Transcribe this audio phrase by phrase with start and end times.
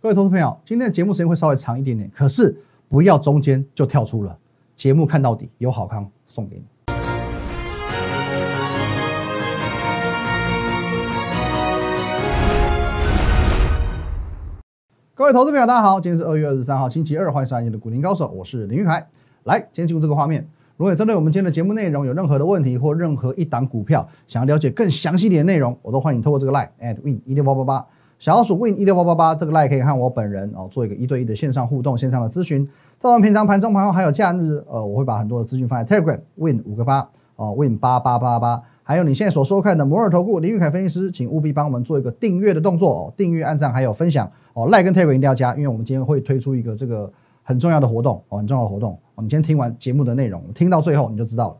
[0.00, 2.56] 各位投资朋友，今天的节目时间会稍微长一点点，可是
[2.88, 4.38] 不要中间就跳出了，
[4.76, 6.62] 节目看到底，有好康送给你。
[15.16, 19.04] 各位投资朋友，大家好，今天是二月二十三号，星期二，欢迎收看今天的股林高手，我是林玉凯。
[19.42, 27.84] 来，今天进入这个画面，如果针对我们今天的节目内容有任何的问题，或任何一档股票想要了解更详细点的内容，我都欢迎透过这个 line at win 一六八八八。
[28.18, 32.68] 小老鼠 win 一六八八八这个 line 可以看我本人哦，做一个一对一的线上互动、线上的咨询。
[32.98, 38.60] 在我们平常盘中、盘后还有假日，呃，我会把很多的资讯放在 Telegram win 五个八哦，win 八八八八。
[38.82, 44.68] 还有你现在所收看的摩尔投顾林玉凯分析师，请务必帮我们做一个订阅的动作哦，订阅、按赞还有分享哦。
[44.68, 47.12] ，line 跟 Telegram 一定要加，因为我们今天会推出一个这个
[47.44, 49.22] 很重要的活动哦，很重要的活动哦。
[49.22, 51.56] 你今天听完节目的内容，听到最后你就知道了。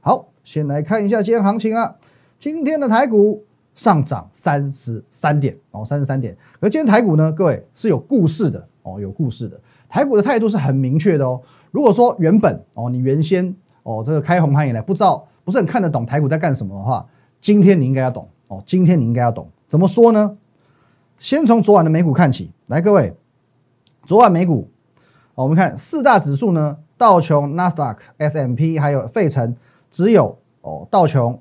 [0.00, 1.96] 好，先来看一下今天行情啊，
[2.38, 3.44] 今天的台股。
[3.78, 6.36] 上涨三十三点哦，三十三点。
[6.58, 9.58] 而今天台股呢，各位是有故事的哦，有故事的。
[9.88, 11.40] 台股的态度是很明确的哦。
[11.70, 17.06] 如果说原本哦，你原先哦这个开红盘以来不知道不是很看得懂台股在干什么的话，
[17.40, 18.60] 今天你应该要懂哦。
[18.66, 20.36] 今天你应该要懂，怎么说呢？
[21.20, 23.14] 先从昨晚的美股看起来，各位，
[24.06, 24.68] 昨晚美股，
[25.36, 29.54] 我们看四大指数呢，道琼、纳斯达克、S M P 还有费城，
[29.88, 31.40] 只有哦道琼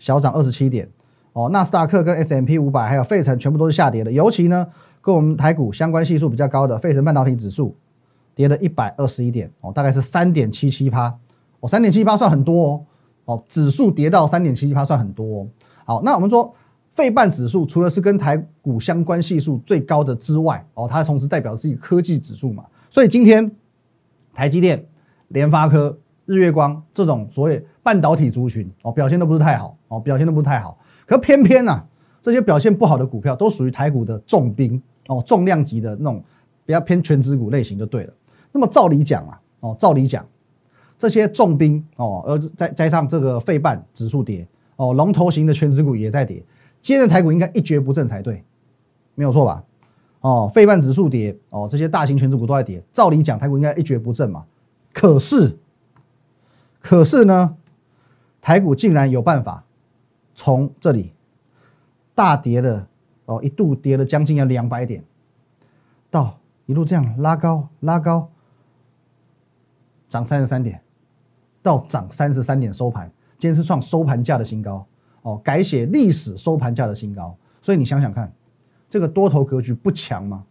[0.00, 0.88] 小涨二十七点。
[1.32, 4.66] 哦，纳斯达克跟 S M P 五百还有费城全部都是下跌的，尤其呢
[5.00, 7.76] 跟我们台股相关系数比较高的费城半导体指数
[8.34, 11.14] 跌了一百二十一点，哦，大概是三点七七趴，
[11.60, 12.84] 哦，三点七八算很多哦，
[13.26, 15.42] 哦，指数跌到三点七七趴算很多。
[15.42, 15.46] 哦
[15.84, 16.54] 好，那我们说
[16.94, 23.50] 费半指数除了是跟台股相关系数最高的之外，哦，它同时代表自己科技指数嘛，所以今天
[24.32, 24.86] 台积电、
[25.28, 30.78] 联发科、日月光这种所谓半导体族群哦表现都不是太好，哦，表现都不是太好。
[31.10, 31.82] 可偏偏呢，
[32.22, 36.22] 这些表现不好的股票都属于台股的重兵哦，重量级的那种
[36.64, 38.12] 比较偏全指股类型就对了。
[38.52, 40.24] 那么照理讲啊，哦，照理讲，
[40.96, 46.44] 这些重兵哦，而再加上这个费半指数跌哦，龙头型的全指股也在跌，
[46.80, 48.44] 接着台股应该一蹶不振才对，
[49.16, 49.64] 没有错吧？
[50.20, 54.44] 哦，费半指数跌哦，这些大型全指股都在跌，照理讲台股应该一蹶不振嘛。
[54.92, 55.58] 可是，
[56.80, 57.56] 可是呢，
[58.40, 59.64] 台股竟然有办法。
[60.42, 61.12] 从这里
[62.14, 62.88] 大跌了
[63.26, 65.04] 哦，一度跌了将近要两百点，
[66.10, 68.26] 到一路这样拉高拉高，
[70.08, 70.80] 涨三十三点，
[71.62, 74.86] 到涨三十三点收盘，今天是创收盘价的新高
[75.20, 77.36] 哦，改写历史收盘价的新高。
[77.60, 78.32] 所以你想想看，
[78.88, 80.42] 这个多头格局不强吗？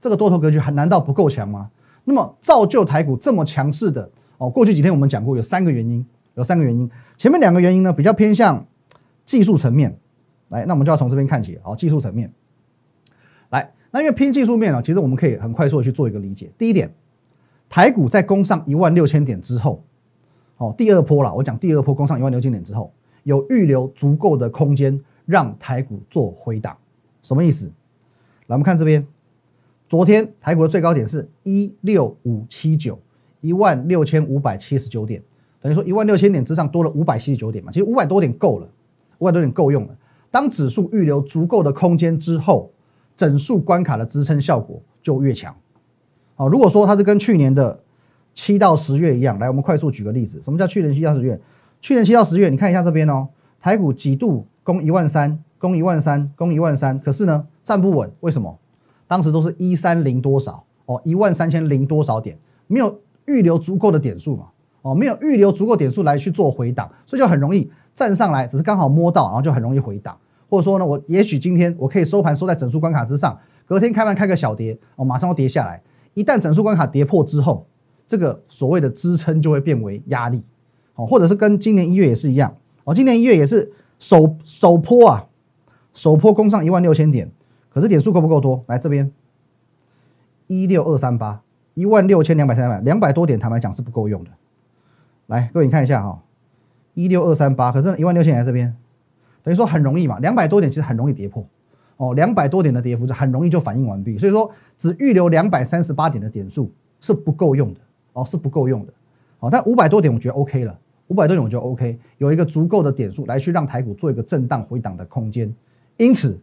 [0.00, 1.70] 这个多头格局还难道不够强吗？
[2.04, 8.66] 那么造就台股这么强势的哦，过去几天我们讲过有三个原因，有三个原因，前面两个原因呢比较偏向。
[9.26, 9.98] 技术层面，
[10.48, 11.58] 来，那我们就要从这边看起。
[11.62, 12.32] 好，技术层面，
[13.50, 16.48] 来，那因为拼技术面啊，其实我们可以很快速的去做一个理解。
[16.56, 16.94] 第一点，
[17.68, 19.82] 台股在攻上一万六千点之后，
[20.58, 22.92] 哦，第二波了，我讲第二波攻上一万六千点之后，
[23.24, 26.78] 有预留足够的空间让台股做回档，
[27.20, 27.66] 什么意思？
[28.46, 29.04] 来，我们看这边，
[29.88, 32.96] 昨天台股的最高点是一六五七九，
[33.40, 35.20] 一万六千五百七十九点，
[35.60, 38.68] 等于说一万六千点之上多了五百七十九点嘛，其实五百多点够了。
[39.18, 39.96] 五百多点够用了。
[40.30, 42.70] 当指数预留足够的空间之后，
[43.16, 45.54] 整数关卡的支撑效果就越强。
[46.34, 47.80] 好，如果说它是跟去年的
[48.34, 51.40] 七到十月一样，来，我们快速举个例子，什么叫去年七到十月？
[51.80, 53.28] 去年七到十月，你看一下这边哦，
[53.60, 58.58] 台股几度攻一万三，攻一万三，攻一万三，可是呢站不稳，为什么？
[59.08, 64.46] 当时都是一三零多少哦，一万三千零多少点，没有预留足够的点数嘛？
[64.82, 67.70] 哦，没有预留足够点数来去做回档，所以就很容易。
[67.96, 70.16] 站上来只是刚好摸到，然后就很容易回档，
[70.50, 75.82] 或者说呢，我也许今天我可以收盘收在整数关卡之上，隔天开盘开个小跌，哦，马上要跌下来。
[76.12, 77.66] 一旦整数关卡跌破之后，
[78.06, 80.42] 这个所谓的支撑就会变为压力，
[80.94, 85.26] 哦，或者是跟今年一月也是一样，哦，今年一月也是首首坡啊，
[85.94, 87.32] 首坡攻上一万六千点，
[87.70, 88.62] 可是点数够不够多？
[88.66, 89.10] 来这边
[90.46, 91.40] 一六二三八，
[91.72, 94.30] 一万六千两百三百两百多点，坦白讲是不够用的。
[95.28, 96.22] 来，各位你看一下哈。
[96.96, 98.74] 一六二三八，可是一万六千点在这边，
[99.42, 101.46] 等于说很容易嘛，两百多点其实很容易跌破。
[101.98, 107.80] 哦，两百多点的跌幅就很容易就反应完毕，所以说只预留两百三十八点的点数是不够用的。
[108.14, 108.92] 哦，是不够用的。
[109.40, 110.78] 哦，但五百多点我觉得 OK 了，
[111.08, 115.54] 五百多点我觉得 OK，有一个足够的点数来去让台股做一个震荡回档的空间，
[115.98, 116.38] 因此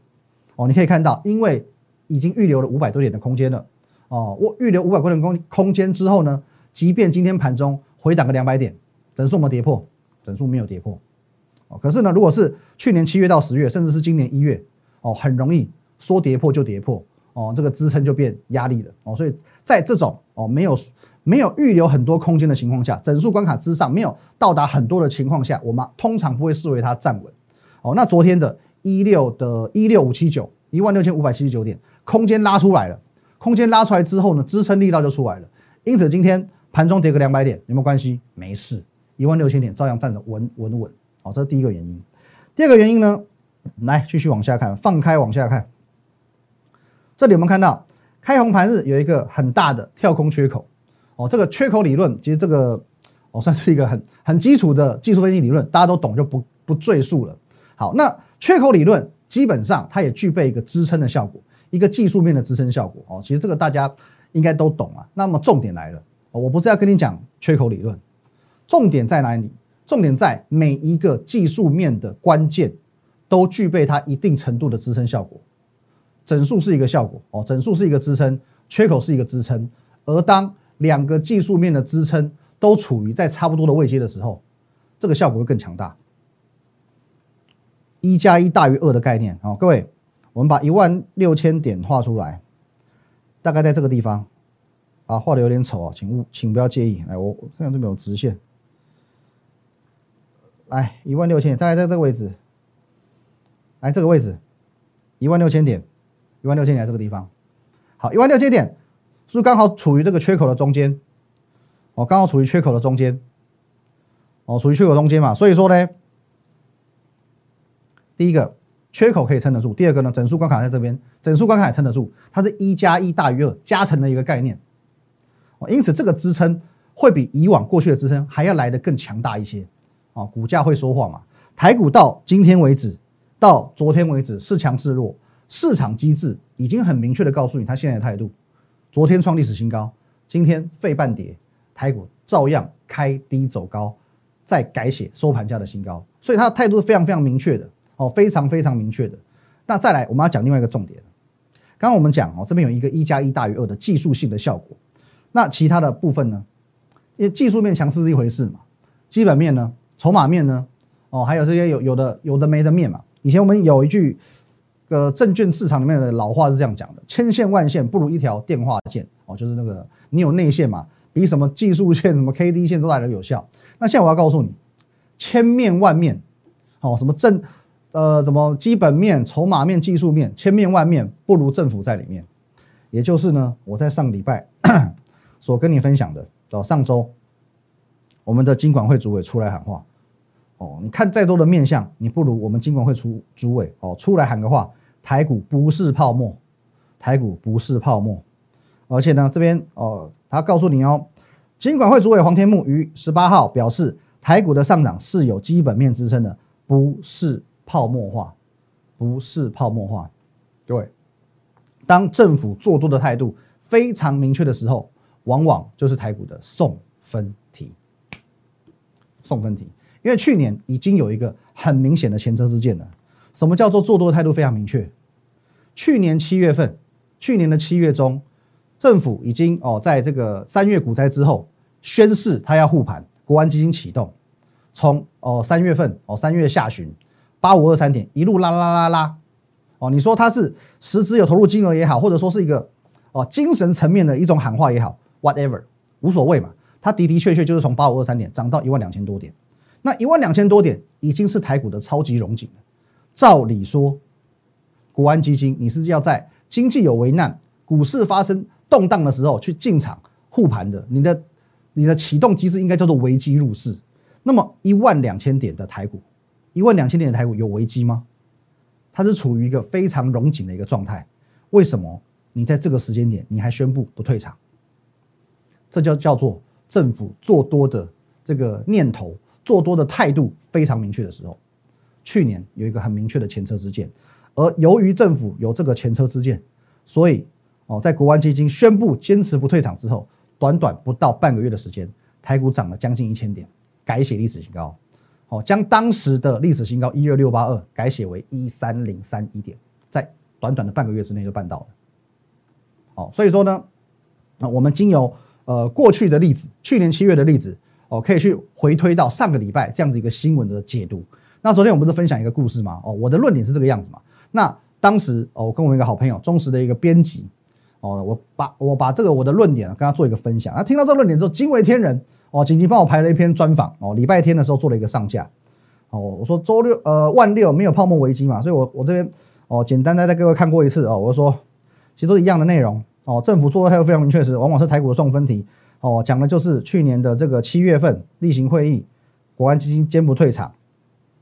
[0.56, 1.66] 哦，你可以看到，因为
[2.08, 3.66] 已经预留了五百多点的空间了。
[4.10, 8.76] 哦，我预留五百多点空空间之后呢，即便今天盘中回档个两百点，
[9.16, 9.84] 整数我们跌破。
[10.24, 10.98] 整数没有跌破，
[11.68, 14.64] 哦，可是呢，如果是去年七月到十月，甚至是今年一月，
[15.02, 17.04] 哦，很容易说跌破就跌破，
[17.34, 20.80] 哦，这个支撑就变压力了哦，所以在这种哦没有
[21.24, 27.34] 没有预留很多空间的情况下，整数关卡之上没有到达很多的情况下，我们通常不会视为它站稳
[27.81, 27.94] 哦。
[27.96, 33.00] 那昨天的一六的一六五七九一万六千五百七十九点，空间拉出来了，
[33.38, 35.48] 空间拉出来之后呢，支撑力道就出来了，
[35.84, 38.20] 因此今天盘中跌个两百点有没有关系？
[38.36, 38.84] 没事，
[39.15, 40.92] 一万六千点照样站着稳稳稳
[41.24, 42.01] 哦，这是第一个原因。
[42.56, 43.21] 第二个原因呢，
[43.81, 45.68] 来继续往下看，放开往下看。
[47.15, 47.86] 这里我们看到
[48.21, 50.68] 开红盘日有一个很大的跳空缺口，
[51.15, 52.83] 哦，这个缺口理论其实这个
[53.31, 57.38] 哦算是一个很很基础的技术分析理论，大家都懂就不不赘述了。
[57.75, 63.21] 好，那缺口理论基本上它也具备一个支撑的效果，一个技术面的支撑效果哦。
[63.21, 63.94] 其实这个大家
[64.31, 65.07] 应该都懂啊。
[65.13, 67.98] 那么重点来了，我不是要跟你讲缺口理论，
[68.68, 69.51] 重点在哪里？
[69.86, 72.74] 重点在每一个技术面的关键
[73.27, 75.39] 都具备它一定程度的支撑效果。
[76.25, 78.39] 整数是一个效果哦，整数是一个支撑，
[78.69, 79.69] 缺口是一个支撑，
[80.06, 84.42] 而当两个技术面的支撑都处于在差不多的位阶的时候，
[84.98, 85.95] 这个效果会更强大。
[88.00, 89.89] 一加一大于二的概念哦，各位，
[90.31, 92.42] 我们把一万六千点画出来，
[93.42, 94.25] 大概在这个地方
[95.06, 97.04] 啊，画的有点丑啊，请勿请不要介意。
[97.07, 98.39] 来，我看这边有直线，
[100.68, 102.33] 来一万六千点，大概在这个位置，
[103.80, 104.38] 来这个位置，
[105.19, 105.83] 一万六千点。
[106.42, 107.30] 一万六千点这个地方，
[107.95, 108.75] 好，一万六千点
[109.27, 111.00] 是不是刚好处于这个缺口的中间？
[111.95, 113.21] 哦，刚好处于缺口的中间，
[114.44, 115.33] 哦，处于缺口中间嘛。
[115.33, 115.88] 所以说呢，
[118.18, 118.57] 第一个
[118.92, 124.60] 缺口可以撑得住，第二个呢，整数关卡在这边，整数关卡也撑得住，它是一加一大于二加成的一个概念。
[125.60, 126.62] 哦，因此这个支撑
[126.94, 129.65] 会比以往过去的支撑还要来得更强大一些。
[130.13, 131.21] 哦，股价会说话嘛？
[131.56, 132.98] 台股到今天为止，
[133.39, 135.15] 到昨天为止是强是弱？
[135.50, 138.31] 市场机制已经很明确的告诉你他现在的态度。
[138.92, 139.92] 昨天创历史新高，
[140.27, 141.36] 今天废半跌，
[141.75, 143.95] 台股照样开低走高，
[144.45, 146.04] 再改写收盘价的新高。
[146.21, 149.18] 所以他的态度是非常非常明确的哦，非常非常明确的。
[149.65, 151.01] 那再来，我们要讲另外一个重点。
[151.77, 154.75] 刚刚我们讲哦，这边有一个一加一大于二的技术性的效果。
[155.31, 156.44] 那其他的部分呢？
[157.18, 158.62] 因为技术面强势是一回事嘛，
[159.10, 160.66] 基本面呢，筹码面呢，
[161.10, 163.01] 哦，还有这些有有的有的没的面嘛。
[163.22, 164.18] 以前我们有一句。
[164.90, 173.48] 个证券市场里面的老话是这样讲的：千线万线不如一条电话线哦，就是那个你有内线嘛，比什么技术线、什么 K D 线都来的有效。
[173.80, 174.54] 那现在我要告诉你，
[175.18, 176.22] 千面万面
[176.81, 177.42] 哦，什么正
[177.92, 182.24] 呃，怎么基本面、筹码面、技术面，千面万面不如政府在里面。
[182.92, 184.46] 也就是呢，我在上礼拜
[185.39, 187.10] 所跟你分享的哦，上周
[188.24, 189.84] 我们的金管会主委出来喊话
[190.58, 194.70] 哦，你看再多的面相，你不如我们金管会出主委哦出来喊个话。
[195.02, 196.34] 台股不是泡沫，
[196.98, 198.24] 台股不是泡沫，
[198.88, 201.06] 而且呢，这边哦，他告诉你哦，
[201.60, 208.34] 金管会主委黄天木于十八号表示，台股的上涨是有基本面支撑的，不是泡沫化，
[208.98, 210.10] 不是泡沫化。
[210.66, 210.90] 各位，
[211.86, 213.36] 当政府做多的态度
[213.66, 214.90] 非常明确的时候，
[215.25, 217.36] 往往就是台股的送分，
[219.24, 219.68] 送分题，
[220.04, 222.88] 因为去年已经有一个很明显的前车之鉴了。
[223.34, 224.88] 什么叫做做多的态度非常明确？
[225.74, 226.78] 去年七月份，
[227.20, 228.22] 去年的七月中，
[228.78, 231.48] 政府已经哦，在这个三月股灾之后
[231.82, 234.13] 宣誓，他要护盘，国安基金启动，
[234.72, 236.94] 从哦三月份哦三月下旬
[237.39, 239.15] 八五二三点一路拉拉拉拉，
[239.80, 242.70] 哦，你说他是实质有投入金额也好，或者说是一个
[243.13, 245.63] 哦精神层面的一种喊话也好，whatever
[246.01, 246.51] 无所谓嘛，
[246.84, 249.34] 他的的确确就是从八五二三点涨到一万两千多点，
[249.82, 252.62] 那一万两千多点已经是台股的超级融景了。
[253.16, 253.98] 照理说，
[254.92, 259.98] 国安基金你是要在经济有危难、股市发生动荡的时候去进场
[260.30, 261.24] 护盘的，你的
[261.72, 263.78] 你的启动机制应该叫做危机入市。
[264.22, 266.02] 那么一万两千点的台股，
[266.52, 268.04] 一万两千点的台股有危机吗？
[268.92, 271.08] 它是处于一个非常融紧的一个状态。
[271.52, 272.02] 为什么
[272.34, 274.36] 你在这个时间点你还宣布不退场？
[275.72, 276.42] 这就叫做
[276.74, 277.88] 政府做多的
[278.25, 279.15] 这个念头、
[279.46, 281.38] 做多的态度非常明确的时候。
[282.03, 283.88] 去年有一个很明确的前车之鉴，
[284.34, 286.42] 而由于政府有这个前车之鉴，
[286.84, 287.27] 所以
[287.68, 290.08] 哦，在国安基金宣布坚持不退场之后，
[290.39, 291.88] 短短不到半个月的时间，
[292.24, 293.48] 台股涨了将近一千点，
[293.86, 294.75] 改写历史新高。
[295.30, 299.56] 哦，将当时的历史新高一二六八二改写为一三零三一点，
[299.92, 301.68] 在短短的半个月之内就办到了。
[302.96, 303.63] 哦，所以说呢，
[304.39, 305.13] 那我们经由
[305.46, 307.58] 呃过去的例子，去年七月的例子，
[307.90, 311.04] 哦，可以去回推到上个礼拜这样子一个新闻的解读。
[311.42, 312.82] 那昨天我不是分享一个故事吗？
[312.84, 314.00] 哦，我的论点是这个样子嘛。
[314.32, 317.26] 那当时哦，我跟我一个好朋友，忠实的一个编辑
[317.82, 325.30] 哦，我把我把这个我的论点跟他做一个分享，他听到这个论点之后惊为天人哦，紧急帮我排了一篇专访哦，礼拜天的时候做了一个上架
[325.90, 329.12] 哦，我说周六呃万六没有泡沫危机嘛，所以我我这边
[329.48, 331.38] 哦简单的带各位看过一次哦，我说
[331.96, 335.45] 其实都一样的内容哦，政府做的态度非常明确，是往往是台股的送分题
[335.81, 338.86] 哦，讲的就是去年的这个七月份例行会议，
[339.36, 340.53] 国安基金坚不退场，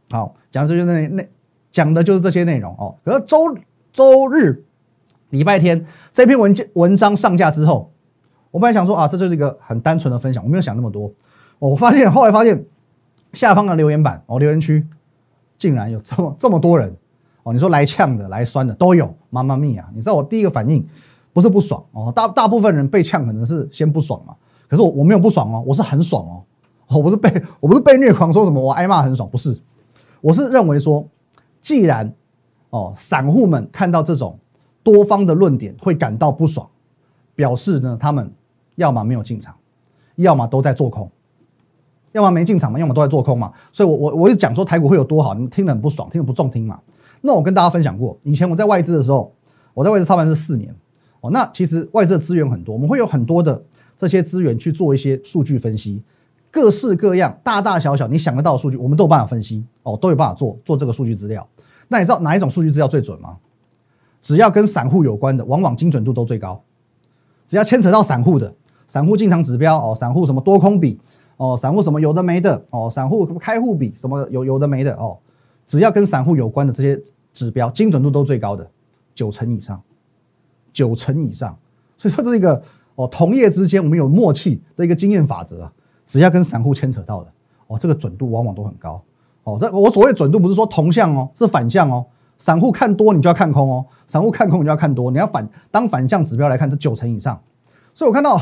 [0.09, 1.27] 好讲的就是那那。
[1.73, 2.97] 讲的就是这些内容哦。
[3.05, 3.57] 可是周
[3.93, 4.65] 周日、
[5.29, 7.93] 礼拜天这篇文件文章上架之后，
[8.51, 11.09] 我本来想说啊，这就是一个很单纯的分享，我没有想那么多。
[11.59, 12.65] 我发现后来发现
[13.31, 14.85] 下方的留言板哦，留言区
[15.57, 16.93] 竟然有这么这么多人
[17.43, 17.53] 哦。
[17.53, 19.89] 你说来呛的、来酸的都有，妈妈咪呀！
[19.95, 20.85] 你知道我第一个反应
[21.33, 24.35] 不是不爽哦，大大部分人被呛可能是先不爽嘛。
[24.67, 26.43] 可是我我没有不爽哦，我是很爽哦。
[26.87, 27.29] 我不是被
[27.61, 29.57] 我不是被虐狂说什么我挨骂很爽，不是，
[30.19, 31.07] 我是认为说。
[31.61, 32.11] 既然
[32.71, 34.39] 哦，散户们看到这种
[34.81, 36.67] 多方的论点会感到不爽，
[37.35, 38.33] 表示呢，他们
[38.77, 39.53] 要么没有进场，
[40.15, 41.07] 要么都在做空，
[42.13, 43.53] 要么没进场嘛，要么都在做空嘛。
[43.71, 46.79] 所以，我我我一直讲说台股会有多好，你们听得很不爽，听得不中听嘛。
[47.21, 49.31] 那我跟大家分享过，以前我在外资的时候，
[49.75, 50.73] 我在外资操盘是四年
[51.21, 51.31] 哦。
[51.31, 53.63] 那其实外资资源很多，我们会有很多的
[53.97, 56.01] 这些资源去做一些数据分析。
[56.51, 61.47] 各式各样、大大小小你想得到的数据，我们都有办法分析哦，都有办法做做这个数据资料。
[61.87, 63.37] 那你知道哪一种数据资料最准吗？
[64.21, 66.61] 只要跟散户有关的，往往精准度都最高。
[67.47, 68.53] 只要牵扯到散户的，
[68.87, 70.99] 散户进场指标哦，散户什么多空比
[71.37, 75.17] 哦，散户什么有的没的哦，散户什么开户比什么有有的没的哦，
[75.65, 77.01] 只要跟散户有关的这些
[77.33, 78.69] 指标，精准度都最高的，
[79.15, 79.81] 九成以上，
[80.71, 81.57] 九成以上。
[81.97, 82.61] 所以说这是一个
[82.95, 85.71] 哦，同业之间我们有默契的一个经验法则啊。
[86.03, 87.31] 只要跟散户牵扯到的，
[87.67, 89.01] 哦，这个准度往往都很高，
[89.43, 92.05] 哦，这我所谓准度不是说同向哦，是反向哦，
[92.37, 97.41] 散户看多你就要看空哦，散户看空你就要看多，你要反当反向指标来看，这九成以上，
[97.93, 98.41] 所以我看到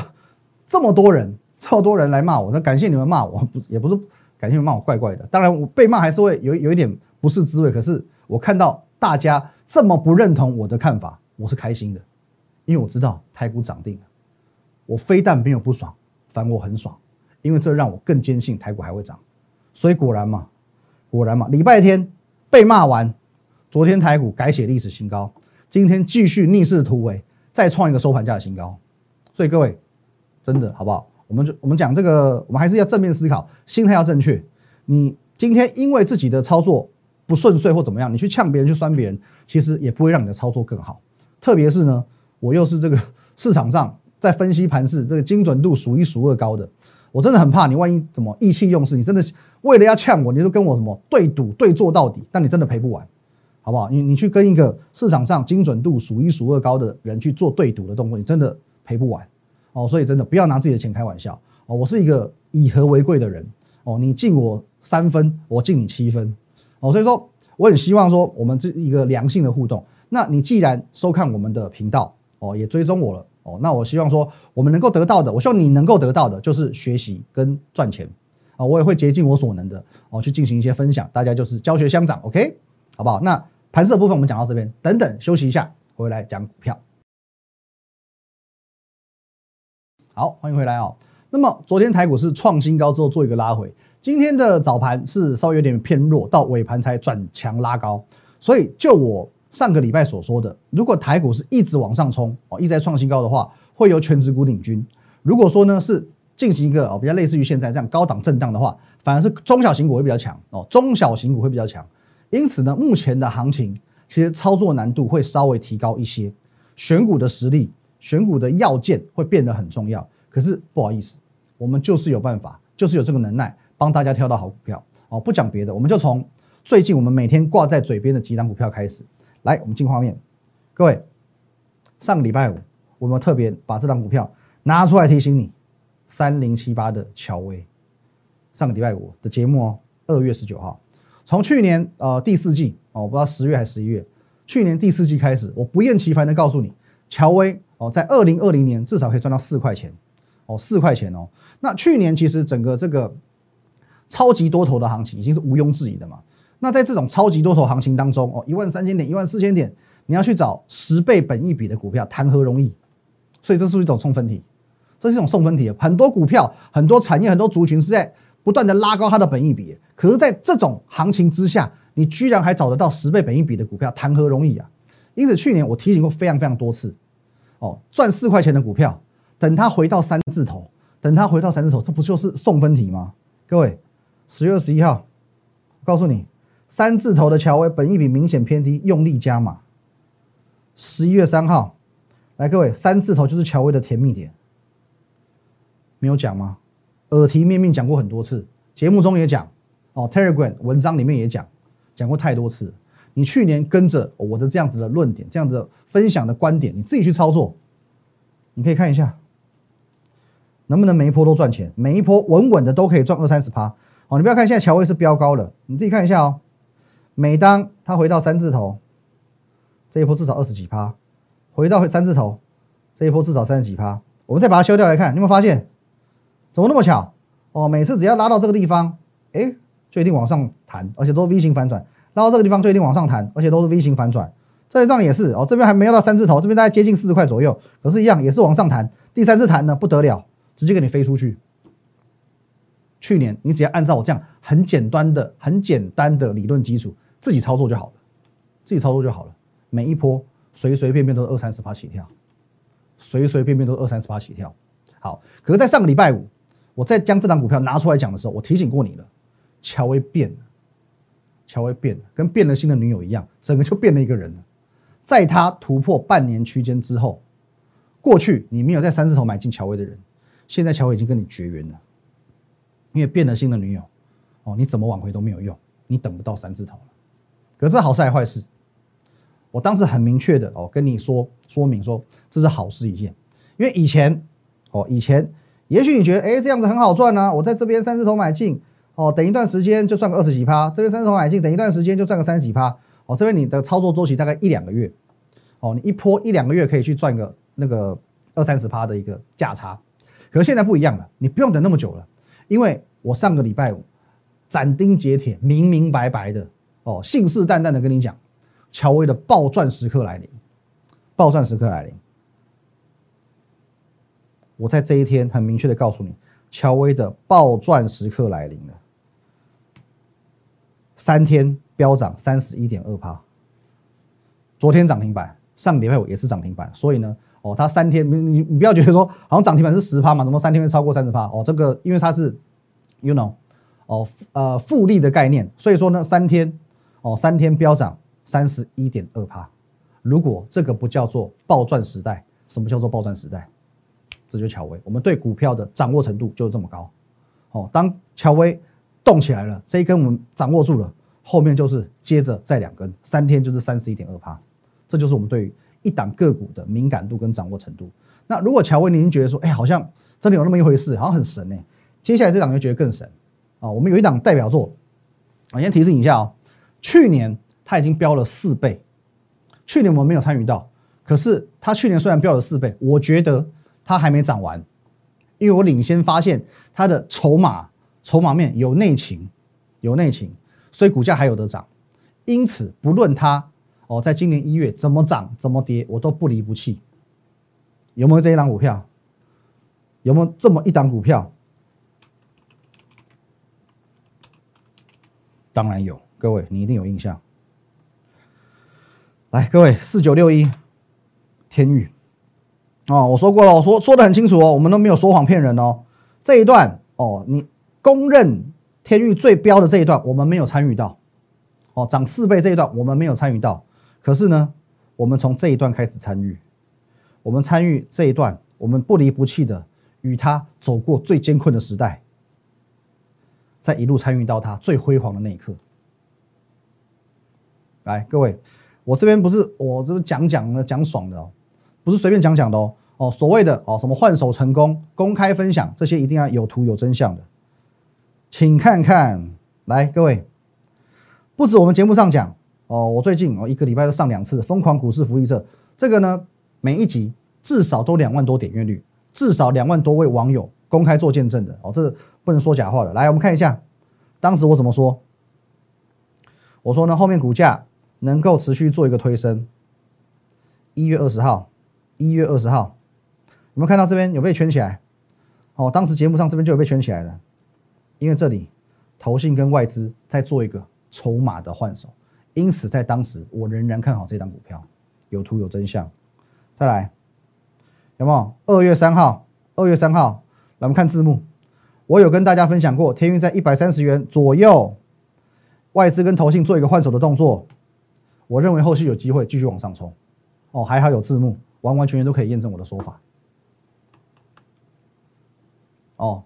[0.65, 3.95] 这么多人，这么多人来骂我，那感谢你们骂我，不也不是
[4.39, 12.01] 感谢你们骂我怪怪的，当然我被骂还是会有有一点不是滋味，可是我看到大家这么不认同我的看法，我是开心的，
[12.69, 14.01] 因为我知道台股涨定了，
[14.85, 15.91] 我非但没有不爽，
[16.31, 16.95] 反我很爽。
[17.41, 19.17] 因为这让我更坚信台股还会涨，
[19.73, 20.47] 所以果然嘛，
[21.09, 22.07] 果然嘛，礼拜天
[22.47, 23.11] 被骂完，
[23.71, 25.33] 昨天台股改写历史新高，
[25.67, 28.77] 今天继续逆势突围，再创一个收盘价的新高。
[29.33, 29.75] 所以各位，
[30.43, 31.09] 真的好不好？
[31.25, 34.39] 我们就我们讲这个，我们还是要正面思考，心态要正确。
[34.85, 36.87] 你今天因为自己的操作
[37.25, 41.01] 不顺遂或怎么样，你去呛别人去酸别人，其实也不会让你的操作更好。
[41.39, 42.05] 特别是呢，
[42.39, 42.99] 我又是这个
[43.37, 46.67] 市场上在分析盘势这个精准度数一数二高的。
[47.11, 49.23] 我真的很怕你，万一怎么意气用事，你真的
[49.61, 53.07] 为了要呛我，你就跟我什么对赌对做到底，但你真的赔不完，
[53.61, 53.89] 好不好？
[53.89, 58.55] 你你去跟一个市场上精准度数一数二高的人去做对赌的动作，你真的
[58.85, 59.27] 赔不完
[59.73, 59.87] 哦。
[59.87, 61.75] 所以真的不要拿自己的钱开玩笑哦。
[61.75, 63.43] 我是一个以和为贵的人
[63.85, 66.35] 哦，你敬我三分，我敬你七分
[66.79, 66.91] 哦。
[66.91, 67.27] 所以说，
[67.57, 69.83] 我很希望说我们这一个良性的互动。
[70.09, 73.25] 那你既然收看我们的频道哦，也追踪我了。
[73.43, 78.07] 哦，那我希望说我们能够得到的，我希望你能够得到的，就是学习跟赚钱
[78.57, 78.65] 啊！
[78.65, 82.57] 我也会竭尽我所能的哦，去进行一些分享，大家就是教学相长，OK，
[82.97, 83.21] 好不好？
[83.21, 86.77] 那盘势的部分我们讲到这边，等等休息一下，回来讲股票。
[90.13, 90.95] 好，欢迎回来哦。
[91.29, 98.03] 那么昨天台股是创新高之后做一个拉回，今天的早盘是稍微有点偏弱，到尾盘才转强拉高，
[98.39, 99.27] 所以就我。
[99.49, 104.85] 上个礼拜所说的，如果台股是一直往上冲哦，一直在创新高的话，会由全指股领军。
[105.23, 111.85] 如果说呢是进行一个哦比较类似于现在这样高档震荡的话，反而是中小型股会比较强哦，中小型股会比较强。
[112.29, 113.75] 因此呢，目前的行情
[114.07, 116.31] 其实操作难度会稍微提高一些，
[116.75, 120.07] 选股的实力、选股的要件会变得很重要。
[120.29, 121.15] 可是不好意思，
[121.57, 125.19] 我们就是有办法，就是有这个能耐帮大家挑到好股票哦。
[125.19, 126.23] 不讲别的，我们就从
[126.63, 129.03] 最近我们每天挂在嘴边的几档股票开始。
[129.43, 130.17] 来，我们进画面。
[130.73, 131.03] 各位，
[131.99, 132.57] 上个礼拜五，
[132.97, 134.31] 我们特别把这张股票
[134.63, 135.51] 拿出来提醒你，
[136.07, 137.65] 三零七八的乔威。
[138.53, 140.79] 上个礼拜五的节目哦，二月十九号，
[141.25, 144.05] 从去年呃第四季哦，我不知道十月还是十一月，
[144.45, 146.73] 去年第四季开始，我不厌其烦的告诉你，
[147.07, 149.93] 乔威哦，在二零二零年至少可以赚到四块钱
[150.47, 151.29] 哦，四块钱哦。
[151.61, 153.15] 那去年其实整个这个
[154.09, 156.19] 超级多头的行情已经是毋庸置疑的嘛。
[156.59, 159.73] 那在这种超级多头行情当中，哦，一万三千点、一万四千点，
[160.05, 162.73] 你要去找十倍本益比的股票，谈何容易？
[163.41, 164.43] 所以这是一种送分题，
[164.99, 165.71] 这是一种送分题。
[165.79, 168.13] 很多股票、很多产业、很多族群是在
[168.43, 174.69] 不断的拉高它的本益比，可是在这种行情之下，你居然还找得到十倍本益比的股票，谈何容易啊？
[175.15, 176.95] 因此去年我提醒过非常非常多次，
[177.59, 179.01] 哦，赚四块钱的股票，
[179.37, 183.13] 等它回到三字头，等它回到三字头，这不就是送分题吗？
[183.47, 183.79] 各位，
[184.27, 185.05] 十月二十一号，
[185.83, 186.25] 告诉你，
[186.69, 189.59] 三字头的乔威本益比明显偏低，用力加码。
[190.75, 191.75] 十一月三号，
[192.37, 194.31] 来各位，三字头就是乔威的甜蜜点，
[195.97, 196.57] 没有讲吗？
[197.09, 198.45] 耳提面命讲过很多次，
[198.75, 199.49] 节目中也讲，
[199.93, 201.45] 哦，Telegram 文章里面也讲，
[201.95, 202.71] 讲过太多次。
[203.15, 207.55] 你去年跟着我的这样子的论点，这样子分享的观点，你自己去操作，
[208.53, 209.17] 你可以看一下，
[210.67, 213.73] 能不能每一波都赚钱，每一波稳稳的都可以赚二三十趴。
[214.07, 216.39] 哦，你不要看现在乔威是飙高了，你自己看一下哦。
[217.19, 218.77] 每当它回到三字头，
[219.91, 220.93] 这一波至少二十几趴；
[221.51, 222.39] 回到三字头，
[222.95, 223.99] 这一波至少三十几趴。
[224.25, 225.67] 我们再把它修掉来看，你有没有发现？
[226.53, 227.11] 怎么那么巧？
[227.51, 228.97] 哦，每次只要拉到这个地方，
[229.33, 229.53] 哎，
[229.91, 231.85] 就一定往上弹，而且都是 V 型反转。
[232.13, 234.31] 拉到这个地方就一定往上弹，而且都是 V 型反转。
[234.69, 238.89] 这一仗也是哦，这边还没有到三字头，这边大概接近四十块左右，可是，一样也是往上弹。
[239.13, 240.23] 第三次弹呢，不得了，
[240.55, 241.37] 直接给你飞出去。
[243.01, 247.93] 去年你只要按照我这样很简单的、很简单的理论基础，自己操作就好了，
[248.63, 249.35] 自己操作就好了。
[249.69, 252.07] 每一波随随便便都是二三十趴起跳，
[252.97, 254.53] 随随便便都是二三十趴起跳。
[254.99, 256.27] 好，可是，在上个礼拜五，
[256.75, 259.07] 我在将这档股票拿出来讲的时候，我提醒过你了，
[259.61, 260.37] 乔威变了。
[261.45, 264.43] 乔威变了，跟变了心的女友一样，整个就变了一个人了。
[265.03, 267.21] 在他突破半年区间之后，
[268.01, 269.97] 过去你没有在三字头买进乔威的人，
[270.47, 271.81] 现在乔威已经跟你绝缘了，
[272.91, 273.81] 因为变了心的女友，
[274.43, 275.57] 哦，你怎么挽回都没有用，
[275.87, 276.77] 你等不到三字头。
[277.59, 278.43] 可是好事还是坏事？
[279.51, 283.13] 我当时很明确的哦跟你说说明说这是好事一件，
[283.57, 284.23] 因为以前
[284.71, 285.31] 哦以前
[285.67, 288.61] 也许你觉得哎这样子很好赚呢，我在这边三字头买进。
[288.95, 292.67] 哦，等一段时间就赚个二十几趴，这边三十头买进，等一段时间就赚个三十几趴。
[293.05, 294.91] 哦，这边你的操作周期大概一两个月，
[295.61, 297.97] 哦，你一波一两个月可以去赚个那个
[298.33, 299.79] 二三十趴的一个价差。
[300.29, 302.05] 可是现在不一样了，你不用等那么久了，
[302.49, 303.85] 因为我上个礼拜五
[304.49, 306.45] 斩钉截铁、明明白白的
[306.89, 308.17] 哦，信誓旦旦的跟你讲，
[308.71, 310.27] 乔威的暴赚时刻来临，
[311.15, 311.93] 暴赚时刻来临。
[314.57, 316.13] 我在这一天很明确的告诉你，
[316.49, 318.73] 乔威的暴赚时刻来临了。
[320.97, 323.21] 三天飙涨三十一点二趴，
[324.57, 331.25] 昨天涨停板，上礼拜五也是涨停板，所以呢，哦，它三天，你你不要觉得说好像涨停板是十趴嘛，怎么三天会超过三十趴？
[331.27, 332.37] 哦，这个因为它是
[332.99, 333.33] ，you know，
[333.85, 336.59] 哦，呃，复利的概念，所以说呢，三天，
[337.01, 339.49] 哦，三天飙涨三十一点二趴，
[340.01, 343.47] 如果这个不叫做暴赚时代，什么叫做暴赚时代？
[344.29, 346.89] 这就是乔威，我们对股票的掌握程度就是这么高，
[347.51, 348.59] 哦，当乔威。
[349.01, 354.39] 动起来了，这一根我们掌握住了，后面就是接着再两根，三天就是三十一点二趴，
[354.87, 357.89] 这就是我们对于一档个股的敏感度跟掌握程度。
[358.27, 361.55] 那如果乔威您觉得说，哎，好像真的有那么一回事，好像很神呢，
[362.03, 363.09] 接下来这档就觉得更神
[363.61, 363.71] 啊。
[363.71, 364.71] 我们有一档代表作，
[365.53, 366.33] 我先提示你一下哦，
[366.81, 368.81] 去年它已经飙了四倍，
[369.65, 370.69] 去年我们没有参与到，
[371.03, 373.47] 可是它去年虽然飙了四倍，我觉得
[373.83, 374.63] 它还没涨完，
[375.37, 377.69] 因为我领先发现它的筹码。
[378.01, 379.29] 筹码面有内情，
[379.81, 380.33] 有内情，
[380.71, 381.67] 所以股价还有得涨。
[382.25, 383.51] 因此，不论它
[383.87, 386.79] 哦，在今年一月怎么涨怎么跌，我都不离不弃。
[387.93, 388.83] 有没有这一档股票？
[390.01, 391.31] 有没有这么一档股票？
[395.51, 397.19] 当然有，各位你一定有印象。
[399.31, 400.47] 来，各位四九六一
[401.49, 401.89] 天域
[402.89, 405.79] 哦，我说过了，我说说的很清楚哦，我们都没有说谎骗人哦。
[406.21, 407.47] 这一段哦，你。
[407.81, 408.43] 公认
[408.83, 410.99] 天域最标的这一段，我们没有参与到，
[411.73, 413.63] 哦，涨四倍这一段我们没有参与到。
[414.03, 414.53] 可是呢，
[414.97, 416.37] 我们从这一段开始参与，
[417.23, 419.65] 我们参与这一段，我们不离不弃的
[420.01, 422.01] 与他走过最艰困的时代，
[423.61, 425.53] 在一路参与到他最辉煌的那一刻。
[427.89, 428.37] 来，各位，
[428.83, 431.31] 我这边不是我这讲讲的讲爽的哦，
[431.83, 437.23] 不是随便讲讲的哦，哦，所谓的哦什么换手成功、公开分享这些，一定要有图有真相的。
[438.29, 439.31] 请看看，
[439.65, 440.23] 来各位，
[441.35, 442.35] 不止我们节目上讲
[442.67, 445.43] 哦，我最近哦一个礼拜都上两次疯狂股市福利社，
[445.75, 446.27] 这个呢
[446.61, 451.91] 每一集至少都两万多点阅率，至少两万多位网友公开做见证的哦，这
[452.23, 452.93] 不能说假话的。
[452.93, 453.59] 来，我们看一下，
[454.19, 455.01] 当时我怎么说？
[456.61, 457.65] 我说呢，后面股价
[457.99, 459.47] 能够持续做一个推升。
[460.73, 461.49] 一月二十号，
[461.97, 462.75] 一月二十号，
[463.27, 464.79] 有没有看到这边有被圈起来？
[465.55, 467.19] 哦，当时节目上这边就有被圈起来了。
[467.97, 468.47] 因为这里
[468.97, 471.89] 投信跟外资在做一个筹码的换手，
[472.33, 474.63] 因此在当时我仍然看好这档股票，
[475.09, 475.91] 有图有真相。
[476.55, 476.91] 再来，
[477.97, 478.33] 有没有？
[478.45, 480.23] 二月三号，二月三号，
[480.59, 481.23] 来我们看字幕。
[481.87, 484.77] 我有跟大家分享过，天运在一百三十元左右，
[485.73, 487.45] 外资跟投信做一个换手的动作。
[488.29, 489.91] 我认为后续有机会继续往上冲。
[490.51, 493.01] 哦，还好有字幕，完完全全都可以验证我的说法。
[495.95, 496.23] 哦，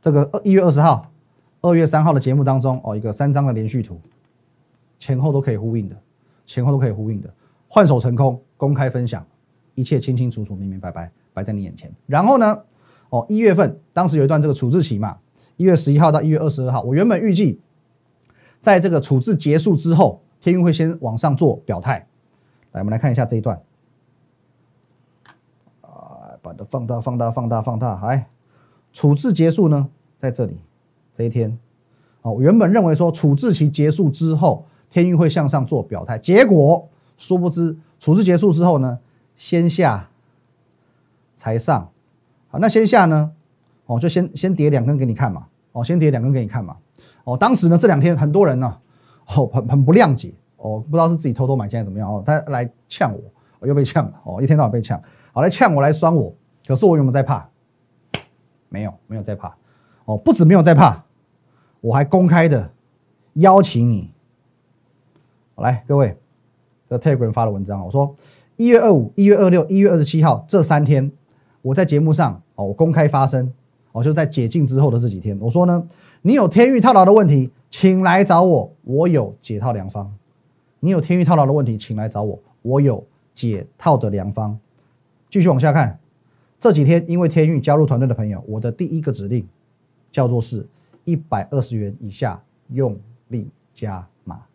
[0.00, 1.10] 这个二一月二十号、
[1.60, 4.00] 二月三号的节目当中，哦，一个三张的连续图，
[4.98, 5.94] 前后都可以呼应的，
[6.46, 7.30] 前后都可以呼应的，
[7.68, 9.26] 换手成功，公开分享，
[9.74, 11.92] 一切清清楚楚、明明白白摆在你眼前。
[12.06, 12.62] 然后呢？
[13.10, 15.18] 哦，一月份当时有一段这个处置期嘛，
[15.56, 17.60] 一月十一号到一月二十二号，我原本预计
[18.60, 22.06] 在这个处置结束之后，天运会先往上做表态。
[22.72, 23.58] 来，我们来看一下这一段，
[25.80, 27.98] 啊，把它放大、放大、放大、放大。
[28.06, 28.28] 来，
[28.92, 30.58] 处置结束呢，在这里
[31.14, 31.58] 这一天，
[32.20, 38.98] 哦，我原本认为说处置期结束之后，天运会向上做表态，结果殊不知处置结束之后呢，
[39.36, 40.10] 先下
[41.36, 41.90] 才上。
[42.48, 43.32] 好，那先下呢？
[43.86, 45.46] 哦，就先先叠两根给你看嘛。
[45.72, 46.76] 哦，先叠两根给你看嘛。
[47.24, 48.76] 哦，当时呢这两天很多人呢，
[49.26, 50.34] 哦很很不谅解。
[50.56, 52.10] 哦，不知道是自己偷偷买，现在怎么样？
[52.10, 53.20] 哦，他来呛我，
[53.58, 54.12] 我又被呛了。
[54.24, 54.98] 哦，一天到晚被呛。
[55.32, 56.34] 好，来呛我，来酸我。
[56.66, 57.46] 可是我有没有在怕？
[58.70, 59.54] 没有，没有在怕。
[60.06, 61.04] 哦，不止没有在怕，
[61.82, 62.70] 我还公开的
[63.34, 64.10] 邀请你。
[65.56, 66.16] 来，各位，
[66.88, 68.16] 这 Telegram 发的文章，我说
[68.56, 71.12] 一月二五、一月二六、一月二十七号这三天，
[71.60, 72.40] 我在节目上。
[72.54, 73.52] 哦，我公开发声，
[73.92, 75.86] 哦，就在解禁之后的这几天，我说呢，
[76.26, 80.10] 你有天域套牢的问题，请来找我，我有解套良方。
[80.80, 84.58] 你有天域套牢的问题，请来找我，我有解套的良方。
[85.28, 86.00] 继续往下看，
[86.58, 89.46] 这几天因为天域加入团队的朋友，我的第一个指令
[90.10, 90.66] 叫做是
[91.04, 94.46] 一百二十元以下用力加码，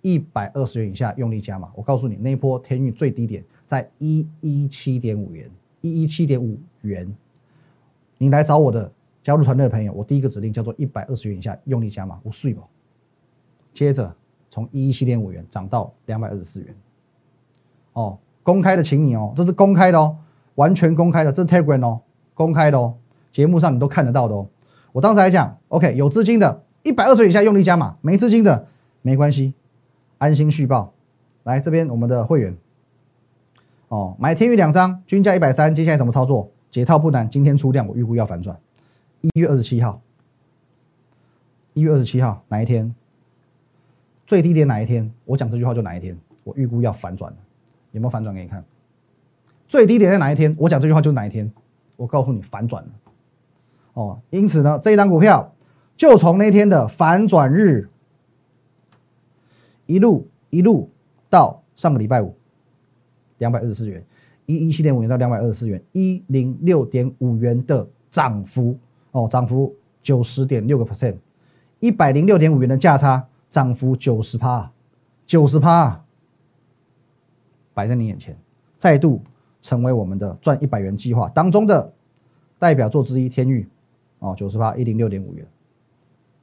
[0.00, 1.70] 一百二十元以下用力加码。
[1.74, 5.50] 我告诉你，那一波天域最低点在一一七点五元，
[5.82, 7.14] 一一七点五元。
[8.16, 8.90] 你来找我的
[9.22, 12.62] 加入团队的朋友，我第一个指令叫做一百二十元以下用力加码，我睡吧。
[13.72, 14.14] 接着
[14.50, 16.74] 从一一七点五元涨到两百二十四元。
[17.92, 20.16] 哦，公开的，请你哦，这是公开的哦，
[20.56, 22.00] 完全公开的，这是 Telegram 哦，
[22.34, 22.94] 公开的哦，
[23.30, 24.46] 节目上你都看得到的哦。
[24.92, 28.66] 我当时还讲，OK，有资金的，一百二十元以下用力加码；没资金的，
[29.02, 29.54] 没关系，
[30.18, 30.92] 安心续报。
[31.44, 32.56] 来这边我们的会员，
[33.88, 36.50] 哦，买天宇两张，均价一百三，接下来怎么操作？
[36.70, 38.58] 解套不难，今天出量，我预估要反转。
[39.22, 40.02] 一月二十七号，
[41.74, 42.92] 一月二十七号哪一天？
[44.26, 45.12] 最低点哪一天？
[45.24, 46.18] 我讲这句话就哪一天？
[46.42, 47.32] 我预估要反转
[47.92, 48.64] 有没有反转给你看？
[49.68, 50.54] 最低点在哪一天？
[50.58, 51.50] 我讲这句话就哪一天？
[51.96, 52.90] 我告诉你反转了。
[53.94, 55.54] 哦，因此呢，这一张股票
[55.96, 57.88] 就从那天的反转日，
[59.86, 60.90] 一路一路
[61.30, 62.34] 到上个礼拜五，
[63.38, 64.04] 两百二十四元。
[64.46, 68.76] 一一七点五元到两百二十四元，一零六点五元的涨幅
[69.12, 71.16] 哦，涨幅九十点六个 percent，
[71.80, 74.70] 一百零六点五元的价差，涨幅九十趴，
[75.24, 76.04] 九十趴，
[77.72, 78.36] 摆在你眼前，
[78.76, 79.22] 再度
[79.60, 81.92] 成为我们的赚一百元计划当中的
[82.58, 83.28] 代表作之一。
[83.28, 83.68] 天域
[84.18, 85.46] 哦，九十趴，一零六点五元，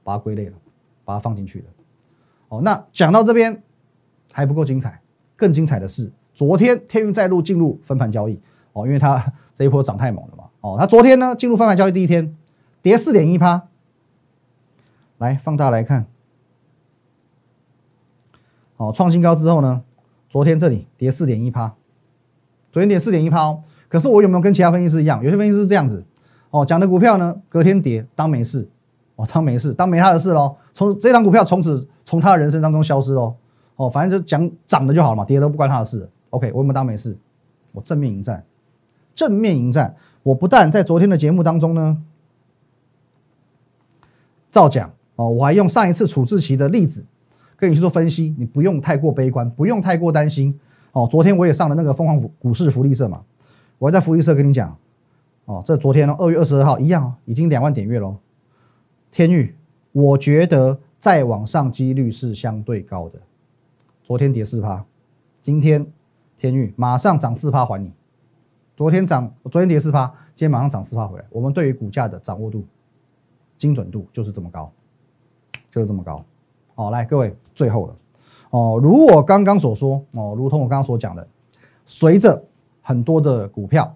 [0.03, 0.55] 把它归类了，
[1.03, 1.65] 把它放进去了。
[2.49, 3.62] 哦，那讲到这边
[4.32, 5.01] 还不够精彩，
[5.36, 6.12] 更精彩的是。
[6.32, 8.39] 昨天天运再度进入分盘交易
[8.71, 12.34] 哦，因为它这一波涨太猛了嘛哦，它昨天呢进入分盘交易第一天
[12.81, 13.67] 跌四点一趴，
[15.17, 16.05] 来放大来看，
[18.77, 19.83] 哦创新高之后呢，
[20.29, 21.75] 昨天这里跌四点一趴，
[22.71, 25.23] 昨天跌四点一趴哦，可是我有没有跟其他分析师一样？
[25.23, 26.05] 有些分析师是这样子
[26.51, 28.69] 哦，讲的股票呢隔天跌当没事
[29.15, 33.35] 哦，当没事当没他的事喽，从这张股票从此从他的人生当中消失喽
[33.75, 36.09] 哦，反正就讲涨的就好了嘛，跌的不关他的事。
[36.31, 37.17] OK，我有没有当没事？
[37.71, 38.43] 我正面迎战，
[39.15, 39.95] 正面迎战。
[40.21, 41.97] 我不但在昨天的节目当中呢，
[44.51, 47.05] 照讲哦，我还用上一次处置期的例子
[47.55, 50.59] 跟你去做分析，你不用太过悲观，不用太过担心
[50.91, 51.07] 哦。
[51.09, 53.23] 昨天我也上了那个凤凰股股市福利社嘛，
[53.77, 54.77] 我还在福利社跟你讲
[55.45, 58.17] 哦，这昨天呢，二月二十二号一样哦，已经两万点月喽。
[59.12, 59.55] 天域，
[59.91, 63.19] 我觉得再往上几率是相对高的。
[64.03, 64.85] 昨天跌四趴，
[65.41, 65.88] 今天。
[66.41, 67.91] 天域马上涨四趴还你，
[68.73, 70.07] 昨天涨，昨天跌四趴，
[70.38, 71.25] 今天马上涨四趴回来。
[71.31, 72.65] 我们对于股价的掌握度、
[73.60, 74.72] 精准度就是这么高，
[75.69, 76.26] 就是这么高。
[76.74, 77.95] 好，来各位，最后了
[78.52, 78.80] 哦。
[78.82, 81.28] 如我刚刚所说哦，如同我刚刚所讲的，
[81.86, 82.41] 随着
[82.82, 83.93] 很多的股票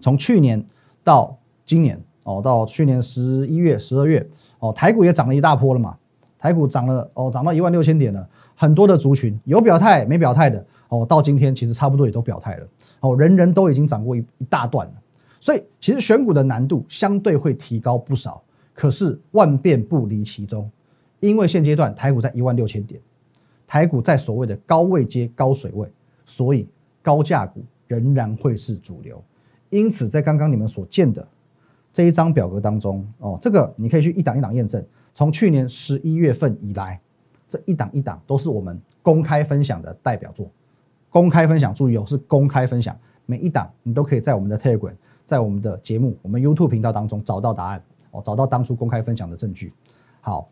[0.00, 0.62] 从去年
[1.04, 5.96] 到今年哦，到去年十一月、十二月哦，台股也涨了一大波了嘛，
[6.36, 8.28] 台股涨了哦，涨到一万六千点了。
[8.56, 12.66] 很多的族群有表态没表态的哦，到今天其实差不多也都表态了
[13.00, 14.92] 哦，人人都已经涨过一一大段了。
[15.40, 18.42] 所以其实选股的难度相对会提高不少，
[18.74, 20.68] 可是万变不离其宗，
[21.20, 23.00] 因为现阶段台股在一万六千点，
[23.66, 25.88] 台股在所谓的高位接高水位，
[26.26, 26.68] 所以
[27.00, 29.22] 高价股仍然会是主流。
[29.70, 31.26] 因此，在刚刚你们所见的
[31.92, 34.84] 这一张表格当中，哦，这个你可以去一档一档验证。
[35.14, 37.00] 从去年十一月份以来，
[37.48, 40.50] 这一档一档都是我们公开分享的代表作。
[41.10, 44.94] 公开分享，注意哦，是公开分享，每一档你都可以在我们的 Telegram。
[45.26, 47.82] 在我们的节目，我们 YouTube 频道当中找到答案
[48.14, 49.72] 哦，找到当初公开分享的证据。
[50.20, 50.48] 好，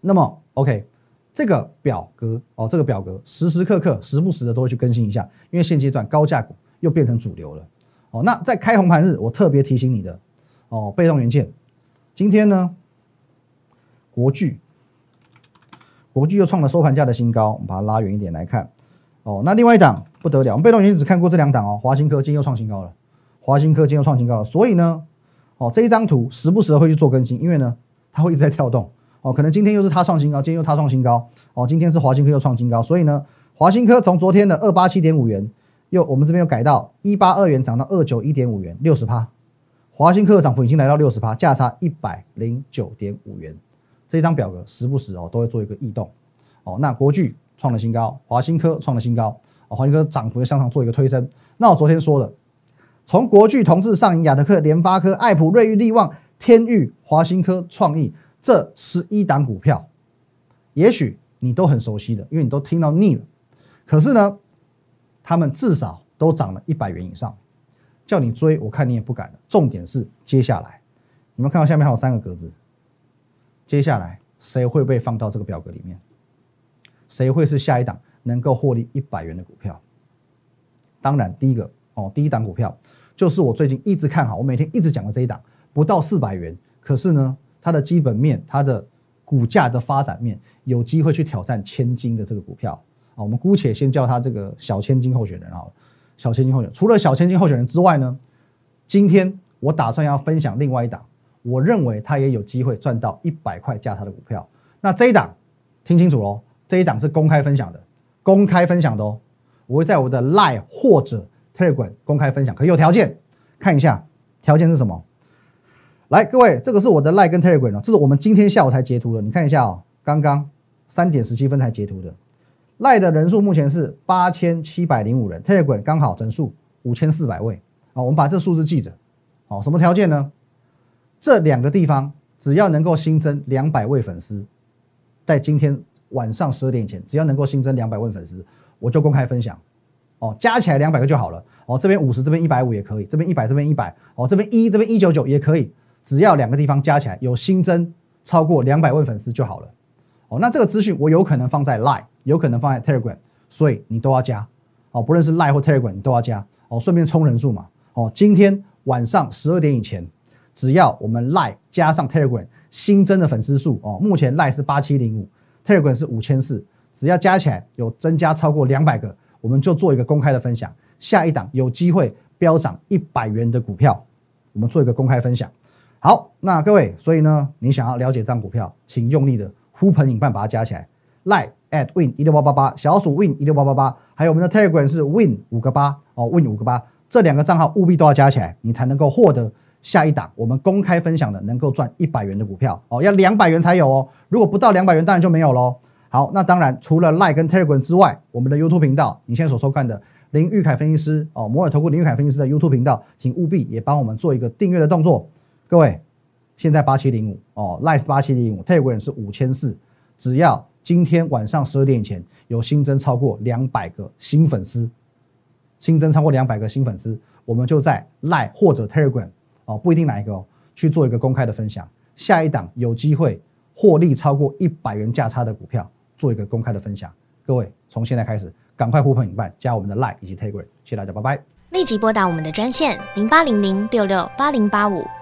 [0.00, 0.86] 那么 OK，
[1.34, 7.66] 这个表格哦，这个表格时时刻刻、时不时的都会去更新一下，因为现阶段高价股又变成主流了
[8.10, 8.22] 哦。
[8.22, 10.18] 那在开红盘日，我特别提醒你的
[10.70, 11.52] 哦，被动元件，
[12.14, 12.74] 今天呢，
[14.10, 14.58] 国巨，
[16.12, 18.70] 国巨又创了收盘价的新高，我们把它拉远一点来看
[19.24, 19.42] 哦。
[19.44, 22.92] 那另外一档不得了，我们被动元件只看过这两档哦，华新科今天又创新高了。
[23.40, 25.04] 华新科今又创新高了，所以呢，
[25.62, 27.76] 哦这一张图时不时的会去做更新，因为呢
[28.12, 35.48] 它会一直在跳动，哦可能今天又是它创新高，今天又它创新高，哦今天是华新科又创新高，所以呢华新科从昨天的二八七点五元，
[35.90, 39.28] 又我们这边又改到一八二元涨到二九一点五元，六十趴，
[39.92, 43.56] 华新科的涨幅已经来到六十趴，价差一百零九点五元，
[44.08, 46.10] 这张表格时不时哦都会做一个异动，
[46.64, 52.32] 哦那国巨创了新高，华新科创了新高，哦华新科涨幅向上做一个推升，那我昨天说了。
[53.04, 59.86] 从国巨、同志、上银、亚德克、联发科、爱普、瑞昱、力旺、天域、华新科、创意这十一档股票，
[60.72, 63.22] 也许你都很熟悉的，因为你都听到腻了。
[63.84, 64.38] 可是呢，
[65.22, 67.36] 他们至少都涨了一百元以上，
[68.06, 69.38] 叫你追，我看你也不敢了。
[69.48, 70.80] 重点是接下来，
[71.34, 72.50] 你们看到下面还有三个格子，
[73.66, 76.00] 接下来谁会被放到这个表格里面？
[77.08, 79.78] 谁会是下一档能够获利一百元的股票？
[81.02, 81.68] 当然，第一个。
[81.94, 82.74] 哦，第一档股票
[83.14, 85.40] 就是我最近一直看好，我每天一直讲的这一档，
[85.72, 88.84] 不到四百元，可是呢，它的基本面、它的
[89.24, 92.72] 股价的发展面，有机会去挑战千金的这个股票
[93.14, 93.22] 啊。
[93.22, 95.64] 我们姑且先叫它这个小千金候选人啊，
[96.16, 96.74] 小千金候选人。
[96.74, 98.18] 除了小千金候选人之外呢，
[98.86, 101.04] 今天我打算要分享另外一档，
[101.42, 104.48] 我认为它也有机会赚到一百块价差的股票。
[104.80, 105.34] 那这一档
[105.84, 107.80] 听清楚喽，这一档是公开分享的，
[108.22, 109.20] 公开分享的哦，
[109.66, 111.26] 我会在我的 Line 或者。
[111.56, 113.18] Telegram 公开分享可有条件，
[113.58, 114.06] 看一下
[114.40, 115.04] 条件是什么？
[116.08, 120.48] 来，各位，这个是我的 Line 跟 Telegram 哦，这是我们今天下午才截图的，你看一下哦，刚刚
[120.88, 122.14] 三点十七分才截图的。
[122.78, 127.62] Line 的人数目前是八千七百零五人，Telegram 刚好整数五千四百位
[127.94, 128.92] 啊，我们把这数字记着。
[129.46, 130.32] 好，什么条件呢？
[131.20, 134.44] 这两个地方只要能够新增两百位粉丝，
[135.24, 138.44] 在今天晚上十二点前，只要能够新增两百位粉丝，
[138.80, 139.58] 我就公开分享。
[140.22, 141.44] 哦，加起来两百个就好了。
[141.66, 143.92] 哦，这边五十，这边一百五也可以，这边一百，这边一百。
[144.14, 145.72] 哦，这边一，这边一九九也可以，
[146.04, 149.68] 只要两个地方加起来有新增超过两百位粉丝就好了。
[150.28, 153.16] 哦，那这个资讯我有可能放在 Line，有可能放在 Telegram，
[153.48, 154.46] 所以你都要加。
[154.92, 156.46] 哦，不论是 Line 或 Telegram，你都要加。
[156.68, 157.66] 哦，顺便充人数嘛。
[157.94, 160.06] 哦，今天晚上十二点以前，
[160.54, 165.28] 只要我们 Line 加上 Telegram 新增的粉丝数，哦，目前 Line 是八七零五
[165.66, 169.16] ，Telegram 是五千四，只要加起来有增加超过两百个。
[169.42, 174.02] 我们就做一个公开的分享，下一档有机会飙涨一百元的股票，
[174.54, 175.50] 我们做一个公开分享。
[175.98, 180.88] 好，那各位，所以呢，你想要了解这张股票，请用力的呼朋引伴把它加起来
[181.24, 195.76] ，like at win 一六八八八，小鼠 win 一六八八八，还有我们的 Telegram 是 win 五个八哦，win 五个八，这两个账号务必都要加起来，你才能够获得下一档我们公开分享的能够赚一百元的股票哦，要两百元才有哦，如果不到两百元，当然就没有喽。
[196.12, 205.26] 好，那当然除了 Line 跟 Telegram 之外，我们的 YouTube 频道，你现在所收看的林玉凯分析师哦，摩尔投顾林玉凯分析师的 YouTube 频道，请务必也帮我们做一个订阅的动作。
[205.66, 205.98] 各位，
[206.58, 209.74] 现在八七零五哦，Line 是八七零五，Telegram 是五千四，
[210.18, 214.90] 只要今天晚上十二点以前有新增超过两百个新粉丝，
[215.78, 219.30] 新增超过两百个新粉丝，我们就在 Line 或者 Telegram
[219.64, 220.44] 哦，不一定哪一个哦，
[220.74, 221.88] 去做一个公开的分享。
[222.16, 223.40] 下一档有机会
[223.74, 225.90] 获利超过一百元价差的股票。
[226.22, 227.12] 做一个公开的分享，
[227.44, 231.42] 各位从现在开始赶快呼朋引伴，加我们的 Line 以及 Telegram，谢谢大家，拜拜。
[231.70, 235.04] 立即拨打我们的专线零八零零六六八零八五。